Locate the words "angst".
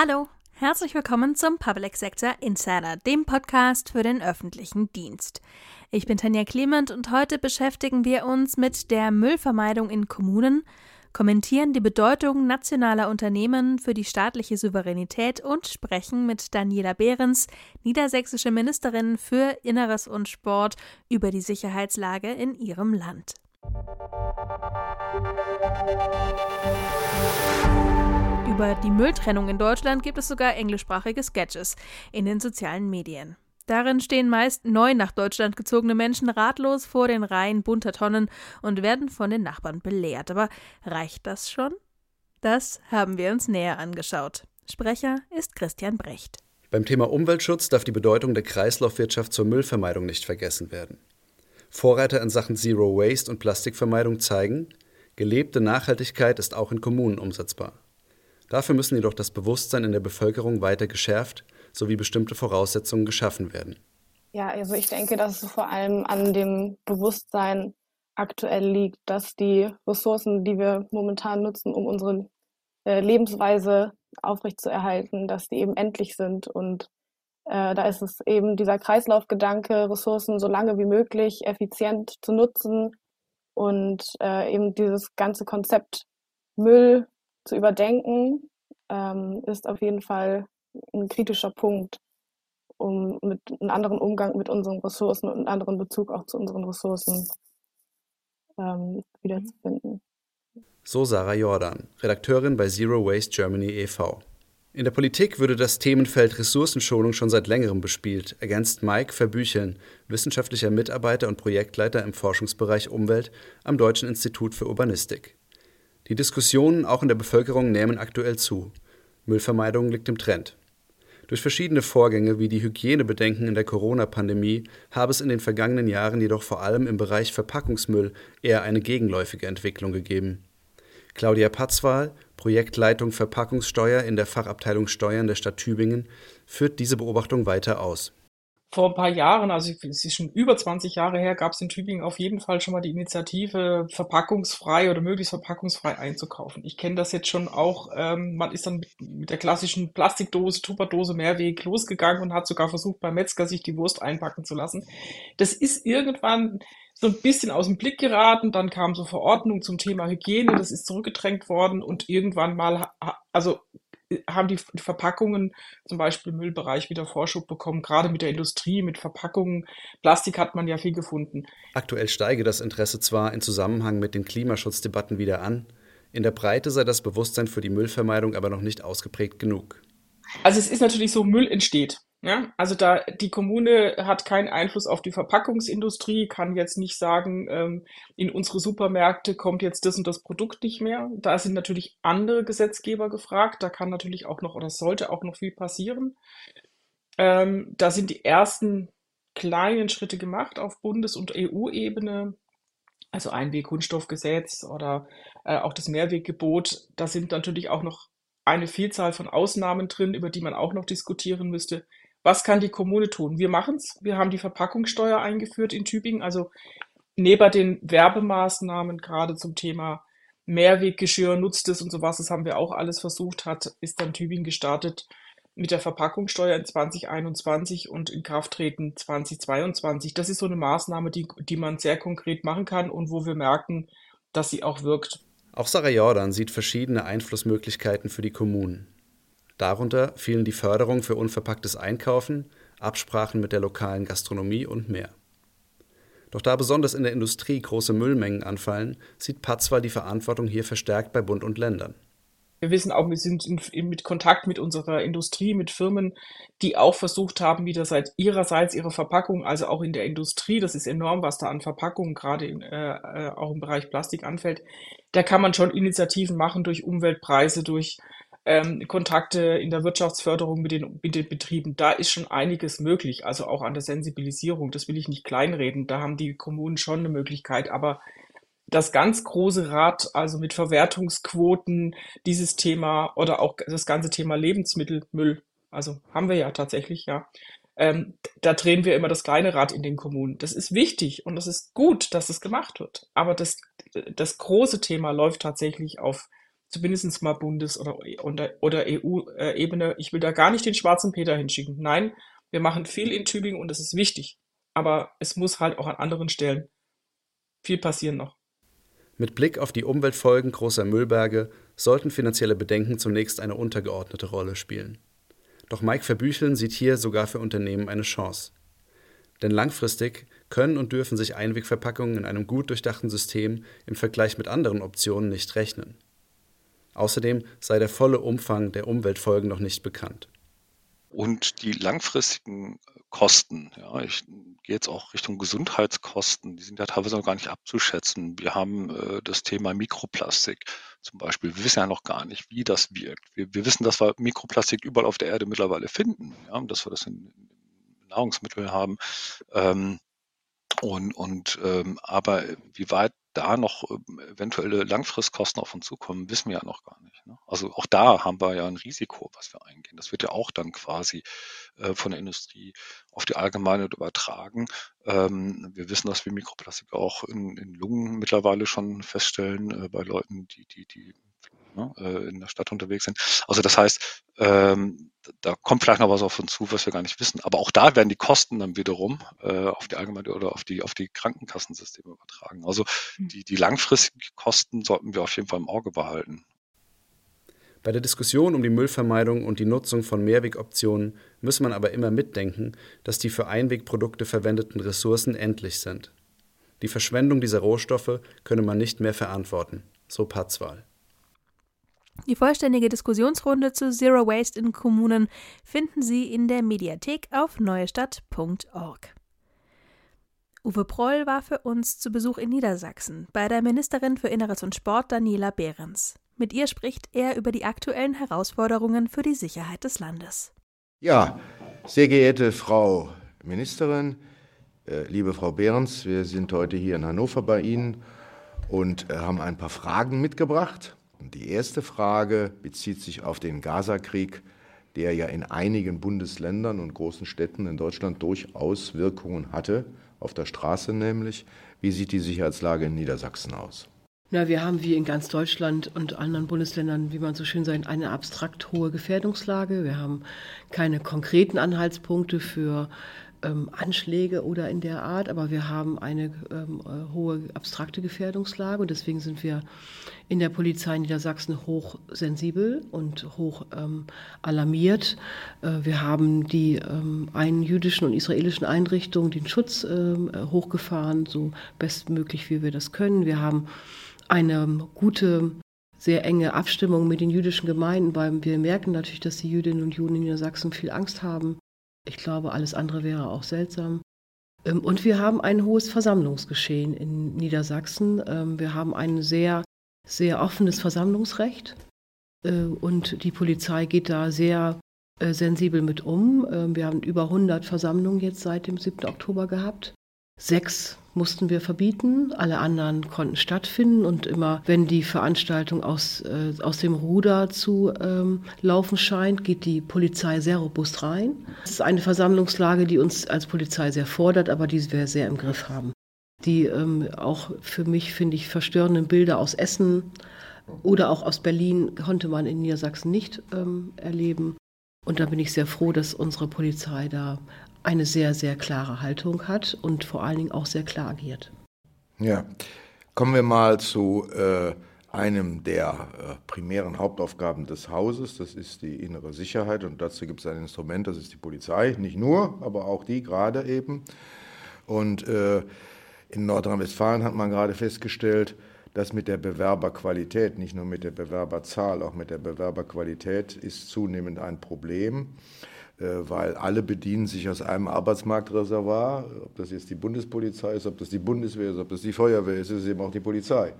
480.90-481.22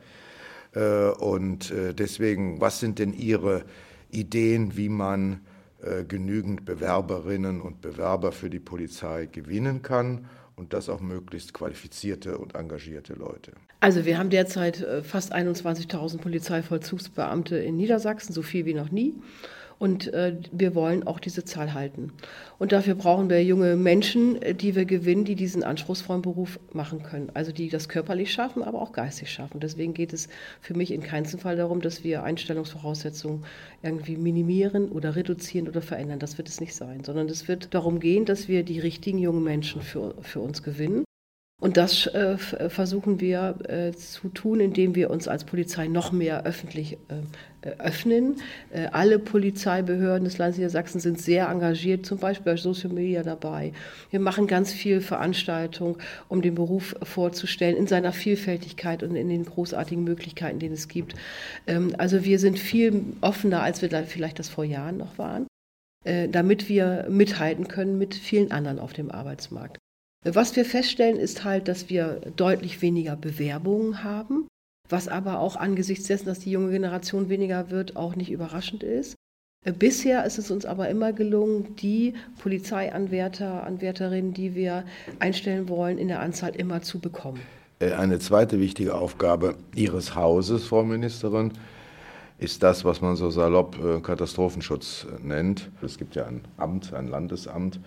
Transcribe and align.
Äh, 0.74 1.10
und 1.10 1.70
äh, 1.70 1.94
deswegen, 1.94 2.60
was 2.60 2.80
sind 2.80 2.98
denn 2.98 3.12
Ihre 3.12 3.64
Ideen, 4.10 4.76
wie 4.76 4.88
man 4.88 5.40
genügend 6.08 6.64
Bewerberinnen 6.64 7.60
und 7.60 7.80
Bewerber 7.80 8.32
für 8.32 8.50
die 8.50 8.58
Polizei 8.58 9.26
gewinnen 9.26 9.80
kann 9.80 10.26
und 10.56 10.72
das 10.72 10.88
auch 10.88 11.00
möglichst 11.00 11.54
qualifizierte 11.54 12.36
und 12.36 12.56
engagierte 12.56 13.12
Leute? 13.14 13.52
Also 13.78 14.04
wir 14.04 14.18
haben 14.18 14.28
derzeit 14.28 14.84
fast 15.04 15.32
21.000 15.32 16.18
Polizeivollzugsbeamte 16.18 17.58
in 17.58 17.76
Niedersachsen, 17.76 18.32
so 18.32 18.42
viel 18.42 18.66
wie 18.66 18.74
noch 18.74 18.90
nie. 18.90 19.14
Und 19.78 20.12
äh, 20.12 20.36
wir 20.50 20.74
wollen 20.74 21.06
auch 21.06 21.20
diese 21.20 21.44
Zahl 21.44 21.72
halten. 21.72 22.12
Und 22.58 22.72
dafür 22.72 22.96
brauchen 22.96 23.30
wir 23.30 23.42
junge 23.44 23.76
Menschen, 23.76 24.40
äh, 24.42 24.54
die 24.54 24.74
wir 24.74 24.84
gewinnen, 24.84 25.24
die 25.24 25.36
diesen 25.36 25.62
anspruchsvollen 25.62 26.22
Beruf 26.22 26.58
machen 26.72 27.02
können. 27.02 27.30
Also 27.34 27.52
die 27.52 27.68
das 27.68 27.88
körperlich 27.88 28.32
schaffen, 28.32 28.62
aber 28.62 28.82
auch 28.82 28.92
geistig 28.92 29.30
schaffen. 29.30 29.60
Deswegen 29.60 29.94
geht 29.94 30.12
es 30.12 30.28
für 30.60 30.74
mich 30.74 30.90
in 30.90 31.02
keinem 31.02 31.26
Fall 31.26 31.56
darum, 31.56 31.80
dass 31.80 32.04
wir 32.04 32.24
Einstellungsvoraussetzungen 32.24 33.44
irgendwie 33.82 34.16
minimieren 34.16 34.90
oder 34.90 35.16
reduzieren 35.16 35.68
oder 35.68 35.82
verändern. 35.82 36.18
Das 36.18 36.38
wird 36.38 36.48
es 36.48 36.60
nicht 36.60 36.74
sein, 36.74 37.04
sondern 37.04 37.28
es 37.28 37.48
wird 37.48 37.74
darum 37.74 38.00
gehen, 38.00 38.24
dass 38.24 38.48
wir 38.48 38.64
die 38.64 38.80
richtigen 38.80 39.18
jungen 39.18 39.44
Menschen 39.44 39.82
für, 39.82 40.14
für 40.22 40.40
uns 40.40 40.62
gewinnen. 40.62 41.04
Und 41.60 41.76
das 41.76 42.06
äh, 42.06 42.34
äh, 42.34 42.70
versuchen 42.70 43.20
wir 43.20 43.56
äh, 43.68 43.92
zu 43.92 44.28
tun, 44.28 44.60
indem 44.60 44.94
wir 44.94 45.10
uns 45.10 45.26
als 45.26 45.42
Polizei 45.42 45.88
noch 45.88 46.12
mehr 46.12 46.46
öffentlich 46.46 46.98
äh, 47.08 47.70
öffnen. 47.78 48.36
Äh, 48.70 48.86
alle 48.92 49.18
Polizeibehörden 49.18 50.24
des 50.24 50.38
Landes 50.38 50.58
Niedersachsen 50.58 51.00
sind 51.00 51.20
sehr 51.20 51.48
engagiert, 51.48 52.06
zum 52.06 52.18
Beispiel 52.18 52.52
bei 52.52 52.56
Social 52.56 52.90
Media 52.90 53.24
dabei. 53.24 53.72
Wir 54.10 54.20
machen 54.20 54.46
ganz 54.46 54.72
viel 54.72 55.00
Veranstaltungen, 55.00 55.96
um 56.28 56.42
den 56.42 56.54
Beruf 56.54 56.94
vorzustellen, 57.02 57.76
in 57.76 57.88
seiner 57.88 58.12
Vielfältigkeit 58.12 59.02
und 59.02 59.16
in 59.16 59.28
den 59.28 59.44
großartigen 59.44 60.04
Möglichkeiten, 60.04 60.60
die 60.60 60.68
es 60.68 60.86
gibt. 60.86 61.16
Ähm, 61.66 61.92
also 61.98 62.24
wir 62.24 62.38
sind 62.38 62.60
viel 62.60 63.02
offener, 63.20 63.64
als 63.64 63.82
wir 63.82 63.90
vielleicht 64.04 64.38
das 64.38 64.48
vor 64.48 64.64
Jahren 64.64 64.96
noch 64.96 65.18
waren, 65.18 65.48
äh, 66.04 66.28
damit 66.28 66.68
wir 66.68 67.06
mithalten 67.10 67.66
können 67.66 67.98
mit 67.98 68.14
vielen 68.14 68.52
anderen 68.52 68.78
auf 68.78 68.92
dem 68.92 69.10
Arbeitsmarkt. 69.10 69.78
Was 70.24 70.56
wir 70.56 70.64
feststellen, 70.64 71.16
ist 71.16 71.44
halt, 71.44 71.68
dass 71.68 71.88
wir 71.88 72.20
deutlich 72.36 72.82
weniger 72.82 73.14
Bewerbungen 73.14 74.02
haben, 74.02 74.48
was 74.88 75.06
aber 75.06 75.38
auch 75.38 75.54
angesichts 75.56 76.08
dessen, 76.08 76.26
dass 76.26 76.40
die 76.40 76.50
junge 76.50 76.72
Generation 76.72 77.28
weniger 77.28 77.70
wird, 77.70 77.96
auch 77.96 78.16
nicht 78.16 78.30
überraschend 78.30 78.82
ist. 78.82 79.14
Äh, 79.64 79.72
bisher 79.72 80.24
ist 80.24 80.38
es 80.38 80.50
uns 80.50 80.66
aber 80.66 80.88
immer 80.88 81.12
gelungen, 81.12 81.76
die 81.76 82.14
Polizeianwärter, 82.40 83.64
Anwärterinnen, 83.64 84.34
die 84.34 84.54
wir 84.54 84.84
einstellen 85.20 85.68
wollen, 85.68 85.98
in 85.98 86.08
der 86.08 86.20
Anzahl 86.20 86.54
immer 86.54 86.82
zu 86.82 86.98
bekommen. 86.98 87.40
Äh, 87.78 87.92
eine 87.92 88.18
zweite 88.18 88.58
wichtige 88.58 88.96
Aufgabe 88.96 89.54
Ihres 89.74 90.16
Hauses, 90.16 90.64
Frau 90.64 90.82
Ministerin, 90.82 91.52
ist 92.38 92.62
das, 92.62 92.84
was 92.84 93.00
man 93.00 93.16
so 93.16 93.30
salopp 93.30 93.78
äh, 93.84 94.00
Katastrophenschutz 94.00 95.06
nennt. 95.22 95.70
Es 95.82 95.96
gibt 95.98 96.16
ja 96.16 96.26
ein 96.26 96.40
Amt, 96.56 96.92
ein 96.92 97.08
Landesamt 97.08 97.78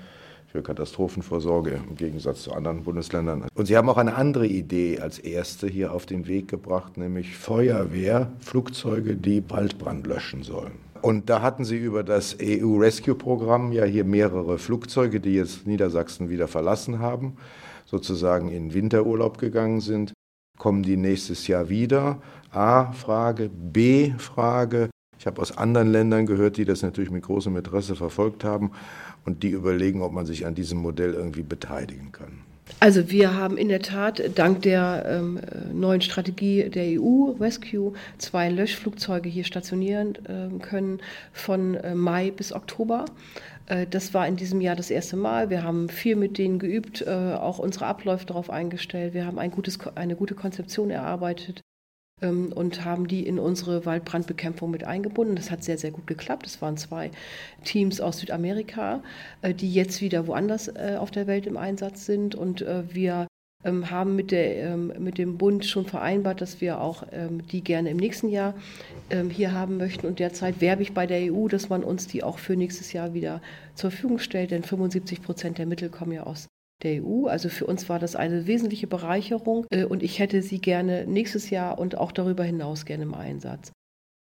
für 0.51 0.61
Katastrophenvorsorge 0.61 1.79
im 1.87 1.95
Gegensatz 1.95 2.43
zu 2.43 2.51
anderen 2.51 2.83
Bundesländern. 2.83 3.45
Und 3.55 3.67
Sie 3.67 3.77
haben 3.77 3.87
auch 3.87 3.97
eine 3.97 4.15
andere 4.15 4.45
Idee 4.45 4.99
als 4.99 5.17
erste 5.17 5.65
hier 5.67 5.93
auf 5.93 6.05
den 6.05 6.27
Weg 6.27 6.49
gebracht, 6.49 6.97
nämlich 6.97 7.37
Feuerwehrflugzeuge, 7.37 9.15
die 9.15 9.49
Waldbrand 9.49 10.05
löschen 10.07 10.43
sollen. 10.43 10.73
Und 11.01 11.29
da 11.29 11.41
hatten 11.41 11.63
Sie 11.63 11.77
über 11.77 12.03
das 12.03 12.37
EU-Rescue-Programm 12.41 13.71
ja 13.71 13.85
hier 13.85 14.03
mehrere 14.03 14.57
Flugzeuge, 14.57 15.21
die 15.21 15.35
jetzt 15.35 15.65
Niedersachsen 15.65 16.29
wieder 16.29 16.49
verlassen 16.49 16.99
haben, 16.99 17.37
sozusagen 17.85 18.49
in 18.49 18.73
Winterurlaub 18.73 19.37
gegangen 19.37 19.79
sind. 19.79 20.11
Kommen 20.59 20.83
die 20.83 20.97
nächstes 20.97 21.47
Jahr 21.47 21.69
wieder? 21.69 22.21
A, 22.51 22.91
Frage. 22.91 23.49
B, 23.49 24.11
Frage. 24.17 24.89
Ich 25.17 25.27
habe 25.27 25.41
aus 25.41 25.55
anderen 25.55 25.91
Ländern 25.91 26.25
gehört, 26.25 26.57
die 26.57 26.65
das 26.65 26.81
natürlich 26.81 27.11
mit 27.11 27.23
großem 27.23 27.55
Interesse 27.55 27.95
verfolgt 27.95 28.43
haben 28.43 28.71
und 29.25 29.43
die 29.43 29.49
überlegen, 29.49 30.01
ob 30.01 30.11
man 30.11 30.25
sich 30.25 30.45
an 30.45 30.55
diesem 30.55 30.79
Modell 30.79 31.13
irgendwie 31.13 31.43
beteiligen 31.43 32.11
kann. 32.11 32.43
Also 32.79 33.11
wir 33.11 33.35
haben 33.35 33.57
in 33.57 33.69
der 33.69 33.81
Tat 33.81 34.21
dank 34.35 34.61
der 34.61 35.05
ähm, 35.05 35.39
neuen 35.73 36.01
Strategie 36.01 36.69
der 36.69 36.99
EU 36.99 37.31
Rescue 37.39 37.93
zwei 38.17 38.49
Löschflugzeuge 38.49 39.29
hier 39.29 39.43
stationieren 39.43 40.15
äh, 40.25 40.59
können 40.59 40.99
von 41.33 41.75
äh, 41.75 41.93
Mai 41.93 42.31
bis 42.31 42.53
Oktober. 42.53 43.05
Äh, 43.67 43.87
das 43.87 44.13
war 44.13 44.27
in 44.27 44.35
diesem 44.35 44.61
Jahr 44.61 44.75
das 44.75 44.89
erste 44.89 45.17
Mal. 45.17 45.49
Wir 45.49 45.63
haben 45.63 45.89
viel 45.89 46.15
mit 46.15 46.37
denen 46.37 46.59
geübt, 46.59 47.01
äh, 47.01 47.09
auch 47.09 47.59
unsere 47.59 47.85
Abläufe 47.85 48.25
darauf 48.25 48.49
eingestellt. 48.49 49.13
Wir 49.13 49.25
haben 49.25 49.37
ein 49.37 49.51
gutes, 49.51 49.77
eine 49.95 50.15
gute 50.15 50.35
Konzeption 50.35 50.89
erarbeitet 50.89 51.61
ähm, 52.21 52.51
und 52.53 52.85
haben 52.85 53.07
die 53.07 53.25
in 53.25 53.39
unsere 53.39 53.85
Waldbrandbekämpfung 53.85 54.71
mit 54.71 54.83
eingebunden. 54.83 55.35
Das 55.35 55.51
hat 55.51 55.63
sehr, 55.63 55.77
sehr 55.77 55.91
gut 55.91 56.07
geklappt. 56.07 56.45
Es 56.45 56.61
waren 56.61 56.77
zwei 56.77 57.11
Teams 57.63 58.01
aus 58.01 58.19
Südamerika, 58.19 59.03
äh, 59.41 59.53
die 59.53 59.73
jetzt 59.73 60.01
wieder 60.01 60.27
woanders 60.27 60.67
äh, 60.67 60.95
auf 60.99 61.11
der 61.11 61.27
Welt 61.27 61.47
im 61.47 61.57
Einsatz 61.57 62.05
sind. 62.05 62.35
Und 62.35 62.61
äh, 62.61 62.83
wir 62.93 63.27
ähm, 63.63 63.89
haben 63.91 64.15
mit, 64.15 64.31
der, 64.31 64.57
ähm, 64.57 64.93
mit 64.99 65.17
dem 65.17 65.37
Bund 65.37 65.65
schon 65.65 65.85
vereinbart, 65.85 66.41
dass 66.41 66.61
wir 66.61 66.81
auch 66.81 67.03
die 67.51 67.63
gerne 67.63 67.89
im 67.89 67.97
nächsten 67.97 68.29
Jahr 68.29 68.55
hier 69.29 69.53
haben 69.53 69.77
möchten. 69.77 70.07
Und 70.07 70.19
derzeit 70.19 70.61
werbe 70.61 70.83
ich 70.83 70.93
bei 70.93 71.05
der 71.05 71.31
EU, 71.31 71.47
dass 71.47 71.69
man 71.69 71.83
uns 71.83 72.07
die 72.07 72.23
auch 72.23 72.39
für 72.39 72.55
nächstes 72.55 72.93
Jahr 72.93 73.13
wieder 73.13 73.41
zur 73.75 73.91
Verfügung 73.91 74.19
stellt, 74.19 74.51
denn 74.51 74.63
75 74.63 75.21
Prozent 75.21 75.57
der 75.57 75.65
Mittel 75.65 75.89
kommen 75.89 76.13
ja 76.13 76.23
aus 76.23 76.47
der 76.83 77.03
EU. 77.03 77.27
Also 77.27 77.49
für 77.49 77.65
uns 77.65 77.89
war 77.89 77.99
das 77.99 78.15
eine 78.15 78.47
wesentliche 78.47 78.87
Bereicherung 78.87 79.65
äh, 79.69 79.85
und 79.85 80.03
ich 80.03 80.19
hätte 80.19 80.41
sie 80.41 80.59
gerne 80.59 81.05
nächstes 81.05 81.49
Jahr 81.49 81.79
und 81.79 81.97
auch 81.97 82.11
darüber 82.11 82.43
hinaus 82.43 82.85
gerne 82.85 83.03
im 83.03 83.13
Einsatz. 83.13 83.71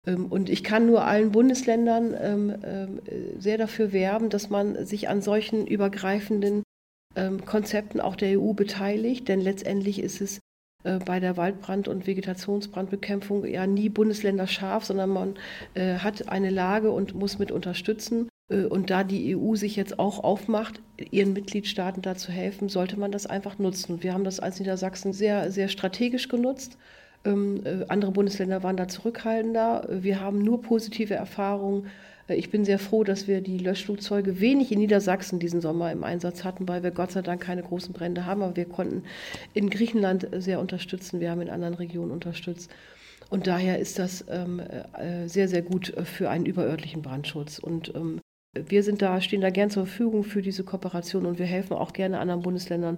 Ähm, 0.07 0.27
und 0.27 0.49
ich 0.49 0.63
kann 0.63 0.85
nur 0.85 1.05
allen 1.05 1.31
Bundesländern 1.31 2.15
ähm, 2.19 2.55
ähm, 2.63 3.01
sehr 3.37 3.57
dafür 3.57 3.93
werben, 3.93 4.29
dass 4.29 4.49
man 4.49 4.85
sich 4.85 5.09
an 5.09 5.21
solchen 5.21 5.67
übergreifenden 5.67 6.63
Konzepten 7.47 7.99
auch 7.99 8.15
der 8.15 8.39
EU 8.39 8.53
beteiligt, 8.53 9.27
denn 9.27 9.41
letztendlich 9.41 9.99
ist 9.99 10.21
es 10.21 10.39
äh, 10.83 10.99
bei 10.99 11.19
der 11.19 11.35
Waldbrand- 11.35 11.89
und 11.89 12.07
Vegetationsbrandbekämpfung 12.07 13.45
ja 13.45 13.67
nie 13.67 13.89
Bundesländer 13.89 14.47
scharf, 14.47 14.85
sondern 14.85 15.09
man 15.09 15.35
äh, 15.73 15.95
hat 15.95 16.29
eine 16.29 16.49
Lage 16.49 16.91
und 16.91 17.13
muss 17.13 17.37
mit 17.37 17.51
unterstützen. 17.51 18.28
Äh, 18.49 18.65
und 18.65 18.89
da 18.89 19.03
die 19.03 19.35
EU 19.35 19.55
sich 19.55 19.75
jetzt 19.75 19.99
auch 19.99 20.23
aufmacht, 20.23 20.81
ihren 21.11 21.33
Mitgliedstaaten 21.33 22.01
da 22.01 22.15
zu 22.15 22.31
helfen, 22.31 22.69
sollte 22.69 22.99
man 22.99 23.11
das 23.11 23.25
einfach 23.25 23.57
nutzen. 23.59 23.93
Und 23.93 24.03
wir 24.03 24.13
haben 24.13 24.23
das 24.23 24.39
als 24.39 24.59
Niedersachsen 24.59 25.13
sehr, 25.13 25.51
sehr 25.51 25.69
strategisch 25.69 26.27
genutzt. 26.27 26.77
Ähm, 27.25 27.61
äh, 27.65 27.85
andere 27.89 28.11
Bundesländer 28.11 28.63
waren 28.63 28.77
da 28.77 28.87
zurückhaltender. 28.87 29.87
Wir 29.89 30.21
haben 30.21 30.39
nur 30.39 30.61
positive 30.61 31.13
Erfahrungen. 31.13 31.87
Äh, 32.27 32.35
ich 32.35 32.49
bin 32.49 32.65
sehr 32.65 32.79
froh, 32.79 33.03
dass 33.03 33.27
wir 33.27 33.41
die 33.41 33.57
Löschflugzeuge 33.57 34.39
wenig 34.39 34.71
in 34.71 34.79
Niedersachsen 34.79 35.39
diesen 35.39 35.61
Sommer 35.61 35.91
im 35.91 36.03
Einsatz 36.03 36.43
hatten, 36.43 36.67
weil 36.67 36.83
wir 36.83 36.91
Gott 36.91 37.11
sei 37.11 37.21
Dank 37.21 37.41
keine 37.41 37.63
großen 37.63 37.93
Brände 37.93 38.25
haben. 38.25 38.41
Aber 38.41 38.55
wir 38.55 38.65
konnten 38.65 39.03
in 39.53 39.69
Griechenland 39.69 40.27
sehr 40.33 40.59
unterstützen. 40.59 41.19
Wir 41.19 41.31
haben 41.31 41.41
in 41.41 41.49
anderen 41.49 41.75
Regionen 41.75 42.11
unterstützt. 42.11 42.71
Und 43.29 43.45
daher 43.45 43.77
ist 43.77 43.99
das 43.99 44.25
ähm, 44.27 44.59
sehr, 45.27 45.47
sehr 45.47 45.61
gut 45.61 45.93
für 46.03 46.31
einen 46.31 46.47
überörtlichen 46.47 47.03
Brandschutz. 47.03 47.59
Und 47.59 47.93
ähm, 47.93 48.19
wir 48.67 48.83
sind 48.83 49.01
da, 49.01 49.21
stehen 49.21 49.41
da 49.41 49.49
gern 49.49 49.69
zur 49.69 49.85
Verfügung 49.85 50.23
für 50.23 50.41
diese 50.41 50.63
Kooperation 50.63 51.25
und 51.25 51.39
wir 51.39 51.45
helfen 51.45 51.73
auch 51.73 51.93
gerne 51.93 52.19
anderen 52.19 52.41
Bundesländern, 52.41 52.97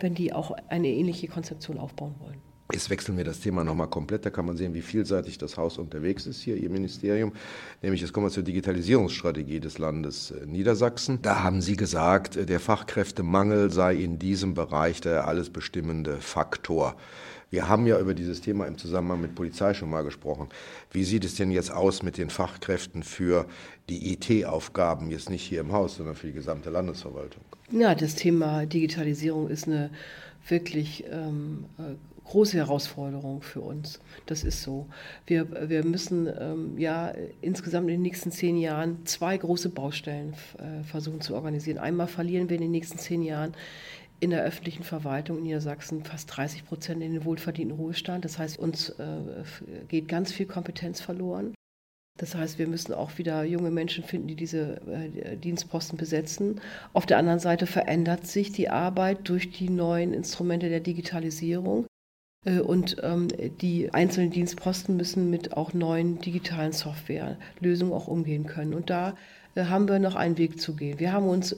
wenn 0.00 0.14
die 0.14 0.32
auch 0.32 0.52
eine 0.68 0.88
ähnliche 0.88 1.28
Konzeption 1.28 1.78
aufbauen 1.78 2.14
wollen. 2.20 2.38
Jetzt 2.70 2.90
wechseln 2.90 3.16
wir 3.16 3.24
das 3.24 3.40
Thema 3.40 3.64
nochmal 3.64 3.88
komplett. 3.88 4.26
Da 4.26 4.30
kann 4.30 4.44
man 4.44 4.58
sehen, 4.58 4.74
wie 4.74 4.82
vielseitig 4.82 5.38
das 5.38 5.56
Haus 5.56 5.78
unterwegs 5.78 6.26
ist 6.26 6.42
hier, 6.42 6.54
Ihr 6.54 6.68
Ministerium. 6.68 7.32
Nämlich, 7.80 8.02
jetzt 8.02 8.12
kommen 8.12 8.26
wir 8.26 8.30
zur 8.30 8.42
Digitalisierungsstrategie 8.42 9.58
des 9.58 9.78
Landes 9.78 10.32
äh, 10.32 10.44
Niedersachsen. 10.44 11.22
Da 11.22 11.42
haben 11.42 11.62
Sie 11.62 11.76
gesagt, 11.76 12.36
äh, 12.36 12.44
der 12.44 12.60
Fachkräftemangel 12.60 13.72
sei 13.72 13.94
in 13.94 14.18
diesem 14.18 14.52
Bereich 14.52 15.00
der 15.00 15.26
alles 15.26 15.48
bestimmende 15.48 16.18
Faktor. 16.18 16.96
Wir 17.50 17.68
haben 17.68 17.86
ja 17.86 17.98
über 17.98 18.14
dieses 18.14 18.40
Thema 18.40 18.66
im 18.66 18.76
Zusammenhang 18.76 19.20
mit 19.20 19.34
Polizei 19.34 19.72
schon 19.74 19.90
mal 19.90 20.02
gesprochen. 20.02 20.48
Wie 20.90 21.04
sieht 21.04 21.24
es 21.24 21.34
denn 21.36 21.50
jetzt 21.50 21.70
aus 21.70 22.02
mit 22.02 22.18
den 22.18 22.30
Fachkräften 22.30 23.02
für 23.02 23.46
die 23.88 24.12
IT-Aufgaben, 24.12 25.10
jetzt 25.10 25.30
nicht 25.30 25.42
hier 25.42 25.60
im 25.60 25.72
Haus, 25.72 25.96
sondern 25.96 26.14
für 26.14 26.26
die 26.26 26.34
gesamte 26.34 26.70
Landesverwaltung? 26.70 27.42
Ja, 27.70 27.94
das 27.94 28.14
Thema 28.14 28.66
Digitalisierung 28.66 29.48
ist 29.48 29.66
eine 29.66 29.90
wirklich 30.46 31.04
ähm, 31.10 31.64
äh, 31.78 31.94
große 32.28 32.56
Herausforderung 32.56 33.42
für 33.42 33.60
uns. 33.60 34.00
Das 34.26 34.44
ist 34.44 34.62
so. 34.62 34.86
Wir, 35.26 35.68
wir 35.68 35.84
müssen 35.84 36.28
ähm, 36.38 36.78
ja 36.78 37.12
insgesamt 37.40 37.88
in 37.88 37.94
den 37.94 38.02
nächsten 38.02 38.30
zehn 38.30 38.58
Jahren 38.58 39.04
zwei 39.06 39.36
große 39.36 39.70
Baustellen 39.70 40.34
äh, 40.58 40.84
versuchen 40.84 41.20
zu 41.20 41.34
organisieren. 41.34 41.78
Einmal 41.78 42.06
verlieren 42.06 42.48
wir 42.48 42.56
in 42.56 42.62
den 42.62 42.70
nächsten 42.70 42.98
zehn 42.98 43.22
Jahren 43.22 43.54
in 44.20 44.30
der 44.30 44.42
öffentlichen 44.42 44.82
Verwaltung 44.82 45.38
in 45.38 45.44
Niedersachsen 45.44 46.04
fast 46.04 46.36
30 46.36 46.66
Prozent 46.66 47.02
in 47.02 47.12
den 47.12 47.24
wohlverdienten 47.24 47.76
Ruhestand. 47.76 48.24
Das 48.24 48.38
heißt, 48.38 48.58
uns 48.58 48.90
äh, 48.90 49.44
geht 49.88 50.08
ganz 50.08 50.32
viel 50.32 50.46
Kompetenz 50.46 51.00
verloren. 51.00 51.54
Das 52.18 52.34
heißt, 52.34 52.58
wir 52.58 52.66
müssen 52.66 52.92
auch 52.92 53.16
wieder 53.18 53.44
junge 53.44 53.70
Menschen 53.70 54.02
finden, 54.02 54.26
die 54.26 54.34
diese 54.34 54.80
äh, 54.88 55.36
Dienstposten 55.36 55.96
besetzen. 55.96 56.60
Auf 56.92 57.06
der 57.06 57.18
anderen 57.18 57.38
Seite 57.38 57.66
verändert 57.66 58.26
sich 58.26 58.50
die 58.50 58.68
Arbeit 58.68 59.28
durch 59.28 59.52
die 59.52 59.70
neuen 59.70 60.12
Instrumente 60.12 60.68
der 60.68 60.80
Digitalisierung. 60.80 61.86
Äh, 62.44 62.58
und 62.58 62.96
ähm, 63.02 63.28
die 63.60 63.94
einzelnen 63.94 64.32
Dienstposten 64.32 64.96
müssen 64.96 65.30
mit 65.30 65.56
auch 65.56 65.72
neuen 65.72 66.20
digitalen 66.20 66.72
Softwarelösungen 66.72 67.94
auch 67.94 68.08
umgehen 68.08 68.46
können. 68.46 68.74
Und 68.74 68.90
da 68.90 69.14
haben 69.56 69.88
wir 69.88 69.98
noch 69.98 70.14
einen 70.14 70.38
Weg 70.38 70.60
zu 70.60 70.76
gehen. 70.76 71.00
Wir 71.00 71.12
haben 71.12 71.28
uns 71.28 71.52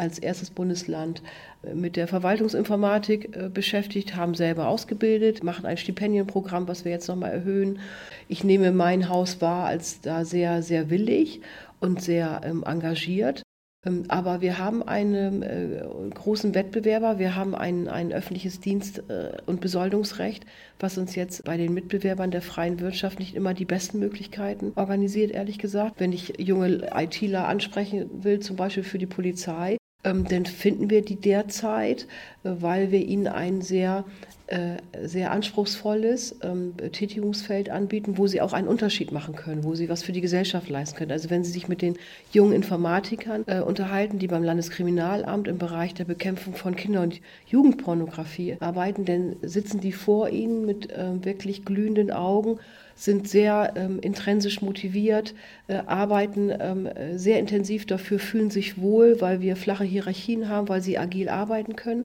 als 0.00 0.18
erstes 0.18 0.50
Bundesland 0.50 1.22
äh, 1.62 1.74
mit 1.74 1.96
der 1.96 2.08
Verwaltungsinformatik 2.08 3.36
äh, 3.36 3.48
beschäftigt, 3.48 4.16
haben 4.16 4.34
selber 4.34 4.68
ausgebildet, 4.68 5.44
machen 5.44 5.66
ein 5.66 5.76
Stipendienprogramm, 5.76 6.66
was 6.66 6.84
wir 6.84 6.92
jetzt 6.92 7.08
nochmal 7.08 7.32
erhöhen. 7.32 7.78
Ich 8.26 8.42
nehme 8.42 8.72
mein 8.72 9.08
Haus 9.08 9.40
wahr 9.40 9.66
als 9.66 10.00
da 10.00 10.24
sehr, 10.24 10.62
sehr 10.62 10.90
willig 10.90 11.42
und 11.80 12.02
sehr 12.02 12.40
ähm, 12.44 12.64
engagiert. 12.66 13.42
Ähm, 13.86 14.04
aber 14.08 14.40
wir 14.40 14.58
haben 14.58 14.82
einen 14.82 15.42
äh, 15.42 15.84
großen 16.14 16.54
Wettbewerber, 16.54 17.18
wir 17.18 17.36
haben 17.36 17.54
ein, 17.54 17.88
ein 17.88 18.12
öffentliches 18.12 18.60
Dienst- 18.60 19.02
und 19.46 19.60
Besoldungsrecht, 19.60 20.44
was 20.78 20.98
uns 20.98 21.14
jetzt 21.14 21.44
bei 21.44 21.56
den 21.56 21.74
Mitbewerbern 21.74 22.30
der 22.30 22.42
freien 22.42 22.80
Wirtschaft 22.80 23.18
nicht 23.18 23.34
immer 23.34 23.54
die 23.54 23.64
besten 23.64 23.98
Möglichkeiten 23.98 24.72
organisiert, 24.76 25.30
ehrlich 25.30 25.58
gesagt. 25.58 25.98
Wenn 25.98 26.12
ich 26.12 26.34
junge 26.38 26.90
ITler 26.94 27.48
ansprechen 27.48 28.22
will, 28.24 28.40
zum 28.40 28.56
Beispiel 28.56 28.84
für 28.84 28.98
die 28.98 29.06
Polizei, 29.06 29.78
ähm, 30.04 30.26
dann 30.28 30.46
finden 30.46 30.90
wir 30.90 31.02
die 31.02 31.16
derzeit, 31.16 32.06
äh, 32.44 32.50
weil 32.60 32.90
wir 32.90 33.00
ihnen 33.00 33.26
ein 33.26 33.62
sehr 33.62 34.04
äh, 34.50 34.78
sehr 35.04 35.30
anspruchsvolles 35.30 36.40
ähm, 36.42 36.74
Betätigungsfeld 36.76 37.70
anbieten, 37.70 38.18
wo 38.18 38.26
sie 38.26 38.40
auch 38.40 38.52
einen 38.52 38.66
Unterschied 38.66 39.12
machen 39.12 39.36
können, 39.36 39.62
wo 39.62 39.76
sie 39.76 39.88
was 39.88 40.02
für 40.02 40.10
die 40.10 40.20
Gesellschaft 40.20 40.68
leisten 40.68 40.98
können. 40.98 41.12
Also 41.12 41.30
wenn 41.30 41.44
Sie 41.44 41.52
sich 41.52 41.68
mit 41.68 41.82
den 41.82 41.96
jungen 42.32 42.52
Informatikern 42.52 43.44
äh, 43.46 43.60
unterhalten, 43.60 44.18
die 44.18 44.26
beim 44.26 44.42
Landeskriminalamt 44.42 45.46
im 45.46 45.58
Bereich 45.58 45.94
der 45.94 46.04
Bekämpfung 46.04 46.54
von 46.54 46.74
Kinder- 46.74 47.02
und 47.02 47.20
Jugendpornografie 47.46 48.56
arbeiten, 48.58 49.04
dann 49.04 49.36
sitzen 49.42 49.78
die 49.78 49.92
vor 49.92 50.30
Ihnen 50.30 50.66
mit 50.66 50.90
äh, 50.90 51.24
wirklich 51.24 51.64
glühenden 51.64 52.10
Augen 52.10 52.58
sind 53.00 53.28
sehr 53.28 53.72
ähm, 53.76 53.98
intrinsisch 54.00 54.60
motiviert, 54.60 55.34
äh, 55.68 55.76
arbeiten 55.86 56.52
ähm, 56.60 56.88
sehr 57.14 57.38
intensiv 57.38 57.86
dafür, 57.86 58.18
fühlen 58.18 58.50
sich 58.50 58.78
wohl, 58.78 59.22
weil 59.22 59.40
wir 59.40 59.56
flache 59.56 59.84
Hierarchien 59.84 60.50
haben, 60.50 60.68
weil 60.68 60.82
sie 60.82 60.98
agil 60.98 61.30
arbeiten 61.30 61.76
können. 61.76 62.02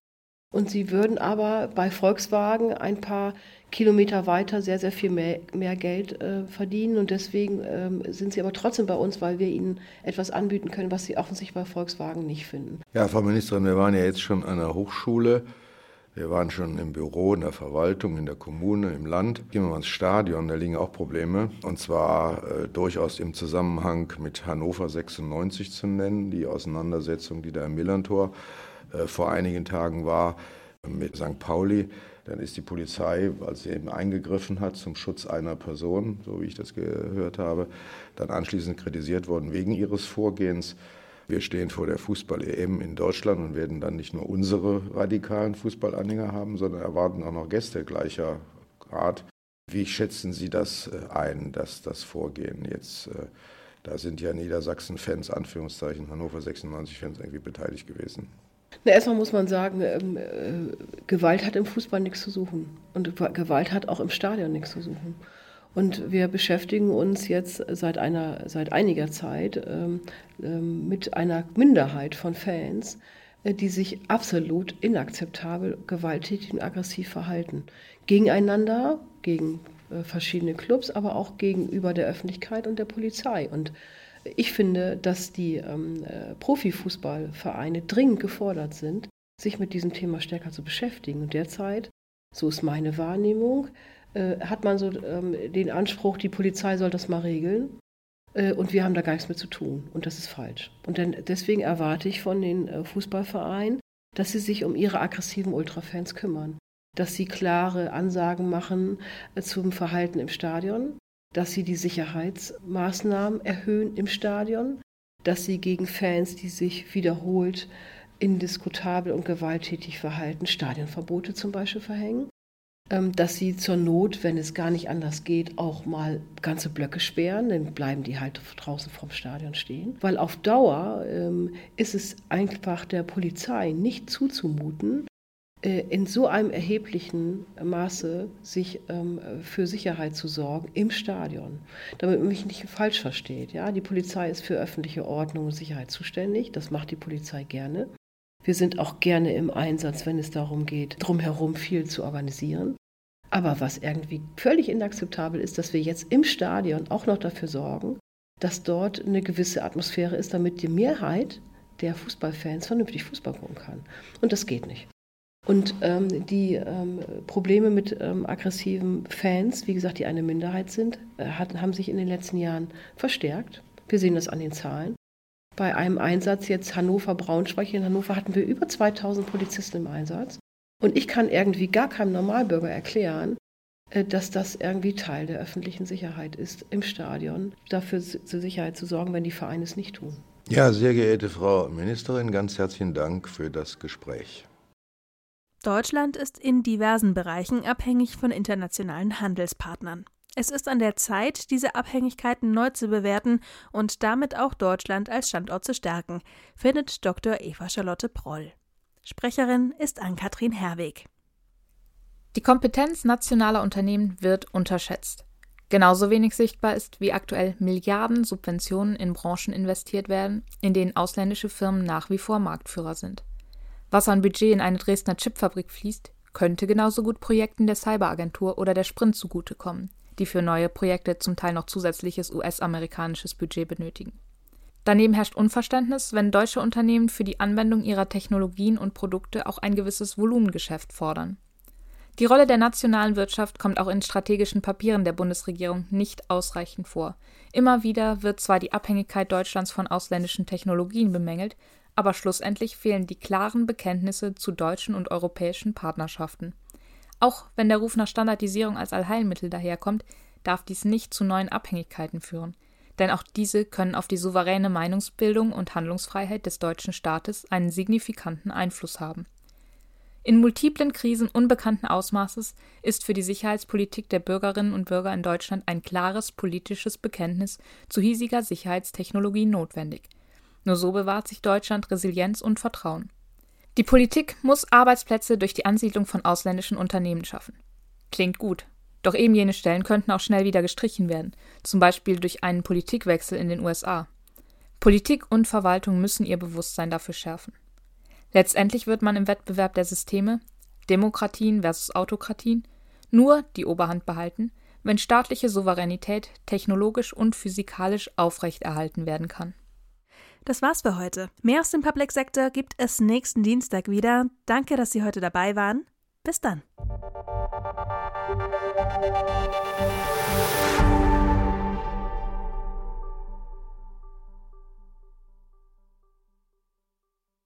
Und 0.53 0.69
sie 0.69 0.91
würden 0.91 1.17
aber 1.17 1.67
bei 1.75 1.91
Volkswagen 1.91 2.73
ein 2.73 3.01
paar 3.01 3.33
Kilometer 3.71 4.25
weiter 4.25 4.61
sehr, 4.61 4.79
sehr 4.79 4.93
viel 4.93 5.09
mehr, 5.09 5.41
mehr 5.53 5.75
Geld 5.75 6.21
äh, 6.21 6.45
verdienen. 6.45 6.97
Und 6.97 7.11
deswegen 7.11 7.59
ähm, 7.65 8.01
sind 8.07 8.31
sie 8.31 8.39
aber 8.39 8.53
trotzdem 8.53 8.85
bei 8.85 8.95
uns, 8.95 9.19
weil 9.19 9.37
wir 9.37 9.49
ihnen 9.49 9.81
etwas 10.03 10.31
anbieten 10.31 10.71
können, 10.71 10.91
was 10.91 11.03
sie 11.03 11.17
offensichtlich 11.17 11.55
bei 11.55 11.65
Volkswagen 11.65 12.25
nicht 12.25 12.45
finden. 12.45 12.79
Ja, 12.93 13.09
Frau 13.09 13.21
Ministerin, 13.21 13.65
wir 13.65 13.75
waren 13.75 13.93
ja 13.93 14.05
jetzt 14.05 14.21
schon 14.21 14.45
an 14.45 14.59
der 14.59 14.73
Hochschule. 14.73 15.43
Wir 16.15 16.29
waren 16.29 16.49
schon 16.49 16.79
im 16.79 16.93
Büro, 16.93 17.33
in 17.33 17.41
der 17.41 17.51
Verwaltung, 17.51 18.15
in 18.17 18.25
der 18.25 18.35
Kommune, 18.35 18.93
im 18.93 19.05
Land. 19.05 19.51
Gehen 19.51 19.63
wir 19.63 19.71
mal 19.71 19.75
ins 19.75 19.87
Stadion, 19.87 20.47
da 20.47 20.55
liegen 20.55 20.77
auch 20.77 20.93
Probleme. 20.93 21.49
Und 21.61 21.77
zwar 21.77 22.41
äh, 22.49 22.69
durchaus 22.69 23.19
im 23.19 23.33
Zusammenhang 23.33 24.13
mit 24.19 24.45
Hannover 24.45 24.87
96 24.87 25.73
zu 25.73 25.87
nennen, 25.87 26.31
die 26.31 26.45
Auseinandersetzung, 26.45 27.41
die 27.41 27.51
da 27.51 27.65
im 27.65 27.75
Millantor 27.75 28.33
äh, 28.93 29.07
vor 29.07 29.29
einigen 29.29 29.65
Tagen 29.65 30.05
war 30.05 30.37
mit 30.87 31.17
St. 31.17 31.37
Pauli. 31.37 31.89
Dann 32.23 32.39
ist 32.39 32.55
die 32.55 32.61
Polizei, 32.61 33.31
als 33.45 33.63
sie 33.63 33.71
eben 33.71 33.89
eingegriffen 33.89 34.61
hat 34.61 34.77
zum 34.77 34.95
Schutz 34.95 35.25
einer 35.25 35.57
Person, 35.57 36.19
so 36.23 36.41
wie 36.41 36.45
ich 36.45 36.55
das 36.55 36.73
gehört 36.75 37.39
habe, 37.39 37.67
dann 38.15 38.29
anschließend 38.29 38.77
kritisiert 38.77 39.27
worden 39.27 39.51
wegen 39.51 39.73
ihres 39.73 40.05
Vorgehens. 40.05 40.77
Wir 41.27 41.41
stehen 41.41 41.69
vor 41.69 41.87
der 41.87 41.97
Fußball-EM 41.97 42.81
in 42.81 42.95
Deutschland 42.95 43.39
und 43.39 43.55
werden 43.55 43.81
dann 43.81 43.95
nicht 43.95 44.13
nur 44.13 44.29
unsere 44.29 44.95
radikalen 44.95 45.55
Fußballanhänger 45.55 46.31
haben, 46.31 46.57
sondern 46.57 46.81
erwarten 46.81 47.23
auch 47.23 47.31
noch 47.31 47.49
Gäste 47.49 47.83
gleicher 47.83 48.39
Art. 48.91 49.25
Wie 49.71 49.85
schätzen 49.87 50.33
Sie 50.33 50.49
das 50.49 50.87
äh, 50.87 51.09
ein, 51.09 51.51
dass 51.51 51.81
das 51.81 52.03
Vorgehen 52.03 52.65
jetzt, 52.69 53.07
äh, 53.07 53.25
da 53.81 53.97
sind 53.97 54.21
ja 54.21 54.33
Niedersachsen-Fans, 54.33 55.31
Anführungszeichen, 55.31 56.09
Hannover 56.11 56.37
96-Fans 56.37 57.19
irgendwie 57.19 57.39
beteiligt 57.39 57.87
gewesen? 57.87 58.29
Na, 58.83 58.91
erstmal 58.91 59.15
muss 59.15 59.33
man 59.33 59.47
sagen, 59.47 59.81
ähm, 59.81 60.17
äh, 60.17 60.75
Gewalt 61.07 61.43
hat 61.45 61.55
im 61.55 61.65
Fußball 61.65 61.99
nichts 61.99 62.21
zu 62.21 62.29
suchen. 62.29 62.77
Und 62.93 63.15
Gewalt 63.15 63.71
hat 63.71 63.87
auch 63.87 63.99
im 63.99 64.09
Stadion 64.09 64.51
nichts 64.51 64.71
zu 64.71 64.81
suchen. 64.81 65.15
Und 65.75 66.09
wir 66.11 66.29
beschäftigen 66.29 66.89
uns 66.89 67.27
jetzt 67.27 67.63
seit, 67.67 67.97
einer, 67.97 68.47
seit 68.47 68.71
einiger 68.71 69.11
Zeit 69.11 69.61
ähm, 69.67 69.99
ähm, 70.41 70.87
mit 70.87 71.13
einer 71.13 71.43
Minderheit 71.55 72.15
von 72.15 72.33
Fans, 72.33 72.97
äh, 73.43 73.53
die 73.53 73.67
sich 73.67 73.99
absolut 74.07 74.73
inakzeptabel, 74.79 75.77
gewalttätig 75.85 76.53
und 76.53 76.63
aggressiv 76.63 77.09
verhalten. 77.09 77.65
Gegeneinander, 78.07 79.01
gegen 79.21 79.59
äh, 79.89 80.03
verschiedene 80.03 80.53
Clubs, 80.53 80.91
aber 80.91 81.17
auch 81.17 81.37
gegenüber 81.37 81.93
der 81.93 82.07
Öffentlichkeit 82.07 82.67
und 82.67 82.79
der 82.79 82.85
Polizei. 82.85 83.49
Und 83.49 83.73
ich 84.37 84.53
finde, 84.53 84.95
dass 84.95 85.33
die 85.33 85.57
ähm, 85.57 86.05
äh, 86.05 86.35
Profifußballvereine 86.39 87.81
dringend 87.81 88.21
gefordert 88.21 88.73
sind, 88.73 89.09
sich 89.41 89.59
mit 89.59 89.73
diesem 89.73 89.91
Thema 89.91 90.21
stärker 90.21 90.51
zu 90.51 90.63
beschäftigen. 90.63 91.21
Und 91.21 91.33
derzeit, 91.33 91.89
so 92.33 92.47
ist 92.47 92.63
meine 92.63 92.97
Wahrnehmung, 92.97 93.67
äh, 94.15 94.39
hat 94.39 94.63
man 94.63 94.77
so 94.77 94.91
ähm, 95.03 95.35
den 95.51 95.69
Anspruch, 95.69 96.17
die 96.17 96.29
Polizei 96.29 96.77
soll 96.77 96.89
das 96.89 97.07
mal 97.07 97.21
regeln. 97.21 97.79
Äh, 98.33 98.53
und 98.53 98.73
wir 98.73 98.83
haben 98.83 98.93
da 98.93 99.01
gar 99.01 99.13
nichts 99.13 99.29
mit 99.29 99.37
zu 99.37 99.47
tun. 99.47 99.89
Und 99.93 100.05
das 100.05 100.17
ist 100.17 100.27
falsch. 100.27 100.71
Und 100.87 100.97
dann, 100.97 101.15
deswegen 101.27 101.61
erwarte 101.61 102.09
ich 102.09 102.21
von 102.21 102.41
den 102.41 102.67
äh, 102.67 102.83
Fußballvereinen, 102.83 103.79
dass 104.15 104.31
sie 104.31 104.39
sich 104.39 104.63
um 104.63 104.75
ihre 104.75 104.99
aggressiven 104.99 105.53
Ultrafans 105.53 106.15
kümmern. 106.15 106.57
Dass 106.95 107.15
sie 107.15 107.25
klare 107.25 107.91
Ansagen 107.91 108.49
machen 108.49 108.99
äh, 109.35 109.41
zum 109.41 109.71
Verhalten 109.71 110.19
im 110.19 110.29
Stadion, 110.29 110.97
dass 111.33 111.51
sie 111.51 111.63
die 111.63 111.75
Sicherheitsmaßnahmen 111.75 113.43
erhöhen 113.45 113.97
im 113.97 114.07
Stadion, 114.07 114.81
dass 115.23 115.45
sie 115.45 115.59
gegen 115.59 115.87
Fans, 115.87 116.35
die 116.35 116.49
sich 116.49 116.93
wiederholt 116.95 117.67
indiskutabel 118.19 119.11
und 119.11 119.25
gewalttätig 119.25 119.99
verhalten, 119.99 120.45
Stadionverbote 120.45 121.33
zum 121.33 121.51
Beispiel 121.51 121.81
verhängen, 121.81 122.29
dass 122.89 123.35
sie 123.35 123.57
zur 123.57 123.77
Not, 123.77 124.23
wenn 124.23 124.37
es 124.37 124.53
gar 124.53 124.69
nicht 124.69 124.89
anders 124.89 125.23
geht, 125.23 125.57
auch 125.57 125.85
mal 125.85 126.21
ganze 126.43 126.69
Blöcke 126.69 126.99
sperren, 126.99 127.49
dann 127.49 127.73
bleiben 127.73 128.03
die 128.03 128.19
halt 128.19 128.39
draußen 128.57 128.91
vom 128.91 129.09
Stadion 129.09 129.55
stehen. 129.55 129.97
Weil 130.01 130.17
auf 130.17 130.35
Dauer 130.37 131.03
ähm, 131.09 131.55
ist 131.77 131.95
es 131.95 132.15
einfach 132.29 132.85
der 132.85 133.01
Polizei 133.01 133.71
nicht 133.71 134.09
zuzumuten, 134.11 135.07
äh, 135.63 135.83
in 135.89 136.05
so 136.05 136.27
einem 136.27 136.51
erheblichen 136.51 137.47
Maße 137.61 138.29
sich 138.43 138.79
ähm, 138.87 139.19
für 139.41 139.65
Sicherheit 139.65 140.15
zu 140.15 140.27
sorgen 140.27 140.69
im 140.75 140.91
Stadion. 140.91 141.59
Damit 141.97 142.19
man 142.19 142.27
mich 142.27 142.45
nicht 142.45 142.69
falsch 142.69 143.01
versteht. 143.01 143.51
Ja? 143.51 143.71
Die 143.71 143.81
Polizei 143.81 144.29
ist 144.29 144.41
für 144.41 144.55
öffentliche 144.55 145.05
Ordnung 145.05 145.45
und 145.45 145.53
Sicherheit 145.53 145.89
zuständig. 145.89 146.51
Das 146.51 146.69
macht 146.69 146.91
die 146.91 146.95
Polizei 146.95 147.43
gerne. 147.43 147.87
Wir 148.45 148.53
sind 148.53 148.77
auch 148.77 148.99
gerne 148.99 149.33
im 149.33 149.49
Einsatz, 149.49 150.05
wenn 150.05 150.19
es 150.19 150.29
darum 150.29 150.67
geht, 150.67 150.97
drumherum 150.99 151.55
viel 151.55 151.85
zu 151.85 152.03
organisieren. 152.03 152.77
Aber 153.31 153.59
was 153.59 153.79
irgendwie 153.79 154.21
völlig 154.37 154.69
inakzeptabel 154.69 155.41
ist, 155.41 155.57
dass 155.57 155.73
wir 155.73 155.81
jetzt 155.81 156.11
im 156.11 156.23
Stadion 156.23 156.89
auch 156.89 157.07
noch 157.07 157.17
dafür 157.17 157.47
sorgen, 157.47 157.97
dass 158.39 158.61
dort 158.61 159.03
eine 159.03 159.23
gewisse 159.23 159.63
Atmosphäre 159.63 160.15
ist, 160.15 160.33
damit 160.35 160.61
die 160.61 160.67
Mehrheit 160.67 161.41
der 161.81 161.95
Fußballfans 161.95 162.67
vernünftig 162.67 163.03
Fußball 163.03 163.33
gucken 163.33 163.55
kann. 163.55 163.83
Und 164.21 164.31
das 164.31 164.45
geht 164.45 164.67
nicht. 164.67 164.87
Und 165.47 165.73
ähm, 165.81 166.25
die 166.27 166.53
ähm, 166.55 166.99
Probleme 167.25 167.71
mit 167.71 167.97
ähm, 167.99 168.27
aggressiven 168.27 169.05
Fans, 169.07 169.65
wie 169.67 169.73
gesagt, 169.73 169.97
die 169.97 170.05
eine 170.05 170.23
Minderheit 170.23 170.69
sind, 170.69 170.99
äh, 171.17 171.25
hat, 171.25 171.59
haben 171.59 171.73
sich 171.73 171.89
in 171.89 171.97
den 171.97 172.07
letzten 172.07 172.37
Jahren 172.37 172.69
verstärkt. 172.95 173.63
Wir 173.89 173.99
sehen 173.99 174.15
das 174.15 174.27
an 174.27 174.39
den 174.39 174.51
Zahlen. 174.51 174.95
Bei 175.55 175.75
einem 175.75 175.97
Einsatz 175.97 176.47
jetzt 176.47 176.75
Hannover-Braunschweig, 176.75 177.73
in 177.73 177.85
Hannover 177.85 178.15
hatten 178.15 178.35
wir 178.35 178.45
über 178.45 178.67
2000 178.67 179.25
Polizisten 179.25 179.77
im 179.77 179.87
Einsatz. 179.87 180.39
Und 180.83 180.97
ich 180.97 181.07
kann 181.07 181.29
irgendwie 181.29 181.67
gar 181.67 181.87
keinem 181.87 182.11
Normalbürger 182.11 182.69
erklären, 182.69 183.37
äh, 183.91 184.03
dass 184.03 184.31
das 184.31 184.55
irgendwie 184.55 184.95
Teil 184.95 185.25
der 185.27 185.39
öffentlichen 185.39 185.85
Sicherheit 185.85 186.35
ist, 186.35 186.65
im 186.69 186.81
Stadion 186.81 187.53
dafür 187.69 188.01
zur 188.01 188.41
Sicherheit 188.41 188.75
zu 188.75 188.85
sorgen, 188.85 189.13
wenn 189.13 189.23
die 189.23 189.31
Vereine 189.31 189.63
es 189.63 189.77
nicht 189.77 189.95
tun. 189.95 190.17
Ja, 190.49 190.71
sehr 190.73 190.93
geehrte 190.93 191.29
Frau 191.29 191.69
Ministerin, 191.69 192.31
ganz 192.31 192.57
herzlichen 192.57 192.93
Dank 192.93 193.27
für 193.27 193.49
das 193.49 193.79
Gespräch. 193.79 194.45
Deutschland 195.63 196.17
ist 196.17 196.37
in 196.37 196.61
diversen 196.61 197.15
Bereichen 197.15 197.65
abhängig 197.65 198.17
von 198.17 198.29
internationalen 198.29 199.19
Handelspartnern. 199.19 200.05
Es 200.37 200.49
ist 200.49 200.67
an 200.67 200.79
der 200.79 200.97
Zeit, 200.97 201.49
diese 201.49 201.75
Abhängigkeiten 201.75 202.51
neu 202.51 202.69
zu 202.69 202.89
bewerten 202.89 203.39
und 203.71 204.03
damit 204.03 204.37
auch 204.37 204.53
Deutschland 204.53 205.09
als 205.09 205.29
Standort 205.29 205.63
zu 205.63 205.73
stärken, 205.73 206.21
findet 206.57 207.05
Dr. 207.05 207.39
Eva 207.39 207.69
Charlotte 207.69 208.09
Proll. 208.09 208.51
Sprecherin 209.01 209.73
ist 209.79 210.01
Ann-Kathrin 210.01 210.51
Herweg. 210.51 211.05
Die 212.35 212.41
Kompetenz 212.41 213.05
nationaler 213.05 213.61
Unternehmen 213.61 214.17
wird 214.19 214.53
unterschätzt. 214.53 215.23
Genauso 215.69 216.09
wenig 216.09 216.35
sichtbar 216.35 216.75
ist, 216.75 216.99
wie 216.99 217.13
aktuell 217.13 217.55
Milliarden 217.59 218.25
Subventionen 218.25 218.97
in 218.97 219.13
Branchen 219.13 219.53
investiert 219.53 220.09
werden, 220.09 220.43
in 220.59 220.73
denen 220.73 220.97
ausländische 220.97 221.47
Firmen 221.47 221.85
nach 221.85 222.09
wie 222.09 222.17
vor 222.17 222.39
Marktführer 222.39 222.95
sind. 222.95 223.23
Was 223.89 224.09
an 224.09 224.21
Budget 224.21 224.51
in 224.51 224.59
eine 224.59 224.77
Dresdner 224.77 225.15
Chipfabrik 225.15 225.71
fließt, 225.71 226.11
könnte 226.33 226.67
genauso 226.67 227.03
gut 227.03 227.21
Projekten 227.21 227.67
der 227.67 227.77
Cyberagentur 227.77 228.57
oder 228.57 228.73
der 228.73 228.83
Sprint 228.83 229.15
zugutekommen, 229.15 229.89
die 230.19 230.25
für 230.25 230.41
neue 230.41 230.69
Projekte 230.69 231.19
zum 231.19 231.35
Teil 231.35 231.53
noch 231.53 231.65
zusätzliches 231.65 232.31
US-amerikanisches 232.31 233.35
Budget 233.35 233.67
benötigen. 233.67 234.13
Daneben 234.85 235.15
herrscht 235.15 235.35
Unverständnis, 235.35 236.13
wenn 236.13 236.31
deutsche 236.31 236.61
Unternehmen 236.61 237.09
für 237.09 237.23
die 237.23 237.39
Anwendung 237.39 237.83
ihrer 237.83 238.07
Technologien 238.07 238.77
und 238.77 238.93
Produkte 238.93 239.47
auch 239.47 239.57
ein 239.57 239.75
gewisses 239.75 240.17
Volumengeschäft 240.17 240.93
fordern. 240.93 241.37
Die 242.19 242.25
Rolle 242.25 242.47
der 242.47 242.57
nationalen 242.57 243.17
Wirtschaft 243.17 243.59
kommt 243.59 243.77
auch 243.77 243.89
in 243.89 244.01
strategischen 244.01 244.61
Papieren 244.61 245.03
der 245.03 245.11
Bundesregierung 245.11 245.85
nicht 245.89 246.29
ausreichend 246.29 246.87
vor. 246.87 247.17
Immer 247.51 247.83
wieder 247.83 248.23
wird 248.23 248.39
zwar 248.39 248.59
die 248.59 248.71
Abhängigkeit 248.71 249.31
Deutschlands 249.31 249.71
von 249.71 249.87
ausländischen 249.87 250.45
Technologien 250.45 251.11
bemängelt, 251.11 251.57
aber 251.95 252.13
schlussendlich 252.13 252.77
fehlen 252.77 253.07
die 253.07 253.19
klaren 253.19 253.65
Bekenntnisse 253.65 254.35
zu 254.35 254.51
deutschen 254.51 254.95
und 254.95 255.11
europäischen 255.11 255.73
Partnerschaften. 255.73 256.53
Auch 257.19 257.45
wenn 257.55 257.69
der 257.69 257.77
Ruf 257.77 257.95
nach 257.95 258.07
Standardisierung 258.07 258.77
als 258.77 258.93
Allheilmittel 258.93 259.49
daherkommt, 259.49 260.03
darf 260.43 260.63
dies 260.63 260.85
nicht 260.85 261.13
zu 261.13 261.23
neuen 261.23 261.49
Abhängigkeiten 261.49 262.21
führen, 262.21 262.55
denn 262.99 263.09
auch 263.09 263.23
diese 263.23 263.65
können 263.65 263.95
auf 263.95 264.07
die 264.07 264.17
souveräne 264.17 264.69
Meinungsbildung 264.69 265.51
und 265.51 265.75
Handlungsfreiheit 265.75 266.45
des 266.45 266.59
deutschen 266.59 266.93
Staates 266.93 267.49
einen 267.51 267.71
signifikanten 267.71 268.51
Einfluss 268.51 268.99
haben. 268.99 269.25
In 270.23 270.39
multiplen 270.39 270.91
Krisen 270.91 271.27
unbekannten 271.27 271.85
Ausmaßes 271.85 272.55
ist 272.81 273.03
für 273.03 273.13
die 273.13 273.21
Sicherheitspolitik 273.21 274.09
der 274.09 274.17
Bürgerinnen 274.17 274.73
und 274.73 274.85
Bürger 274.85 275.13
in 275.13 275.21
Deutschland 275.21 275.63
ein 275.67 275.83
klares 275.83 276.31
politisches 276.31 276.97
Bekenntnis 276.97 277.59
zu 277.89 278.01
hiesiger 278.01 278.41
Sicherheitstechnologie 278.41 279.45
notwendig. 279.45 280.09
Nur 280.63 280.77
so 280.77 280.91
bewahrt 280.93 281.27
sich 281.27 281.43
Deutschland 281.43 281.91
Resilienz 281.91 282.41
und 282.41 282.59
Vertrauen. 282.59 283.11
Die 283.77 283.83
Politik 283.83 284.37
muss 284.41 284.71
Arbeitsplätze 284.71 285.37
durch 285.37 285.53
die 285.53 285.65
Ansiedlung 285.65 286.05
von 286.05 286.23
ausländischen 286.23 286.77
Unternehmen 286.77 287.25
schaffen. 287.25 287.57
Klingt 288.11 288.37
gut. 288.37 288.65
Doch 289.01 289.13
eben 289.13 289.35
jene 289.35 289.53
Stellen 289.53 289.83
könnten 289.83 290.11
auch 290.11 290.19
schnell 290.19 290.45
wieder 290.45 290.61
gestrichen 290.61 291.09
werden, 291.09 291.35
zum 291.61 291.79
Beispiel 291.79 292.19
durch 292.19 292.43
einen 292.43 292.63
Politikwechsel 292.63 293.37
in 293.37 293.49
den 293.49 293.59
USA. 293.59 294.07
Politik 294.79 295.29
und 295.29 295.47
Verwaltung 295.47 295.99
müssen 295.99 296.25
ihr 296.25 296.37
Bewusstsein 296.37 296.89
dafür 296.89 297.13
schärfen. 297.13 297.53
Letztendlich 298.31 298.87
wird 298.87 299.01
man 299.01 299.15
im 299.15 299.27
Wettbewerb 299.27 299.73
der 299.73 299.85
Systeme 299.85 300.39
Demokratien 300.89 301.61
versus 301.61 301.93
Autokratien 301.95 302.67
nur 303.11 303.43
die 303.55 303.65
Oberhand 303.65 304.05
behalten, 304.05 304.51
wenn 304.83 304.97
staatliche 304.97 305.49
Souveränität 305.49 306.29
technologisch 306.45 307.13
und 307.13 307.35
physikalisch 307.35 308.09
aufrechterhalten 308.17 309.05
werden 309.05 309.27
kann. 309.27 309.53
Das 310.45 310.61
war's 310.61 310.83
für 310.83 310.97
heute. 310.97 311.29
Mehr 311.41 311.61
aus 311.61 311.71
dem 311.71 311.81
Public 311.81 312.11
Sector 312.11 312.51
gibt 312.51 312.73
es 312.77 313.01
nächsten 313.01 313.41
Dienstag 313.41 313.89
wieder. 313.89 314.27
Danke, 314.45 314.77
dass 314.77 314.91
Sie 314.91 315.03
heute 315.03 315.19
dabei 315.19 315.55
waren. 315.55 315.85
Bis 316.23 316.39
dann. 316.39 316.61